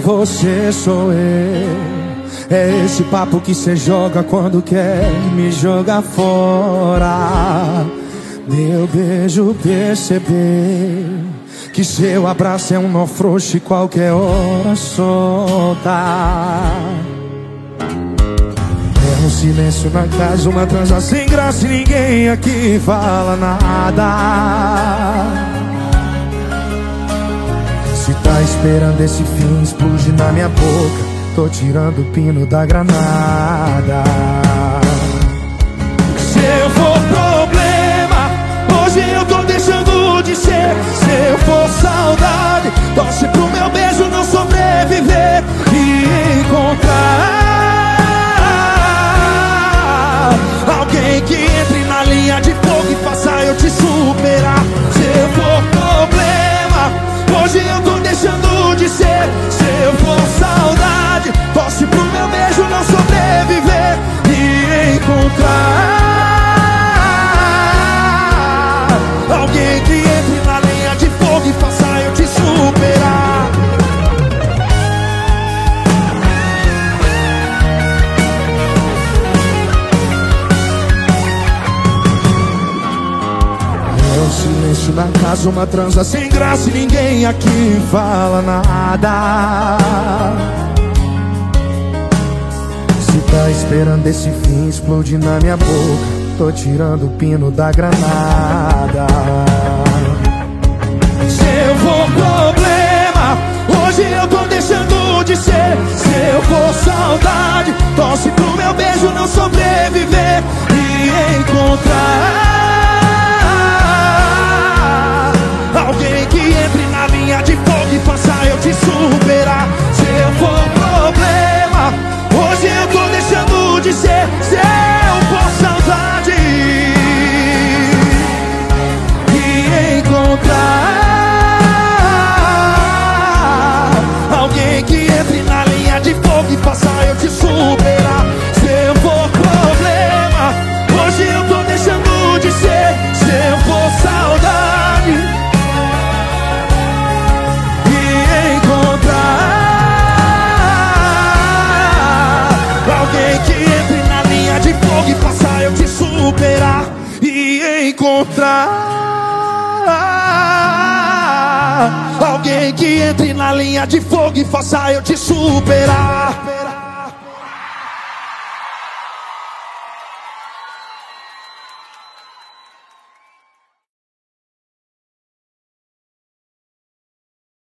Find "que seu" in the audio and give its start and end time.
11.72-12.26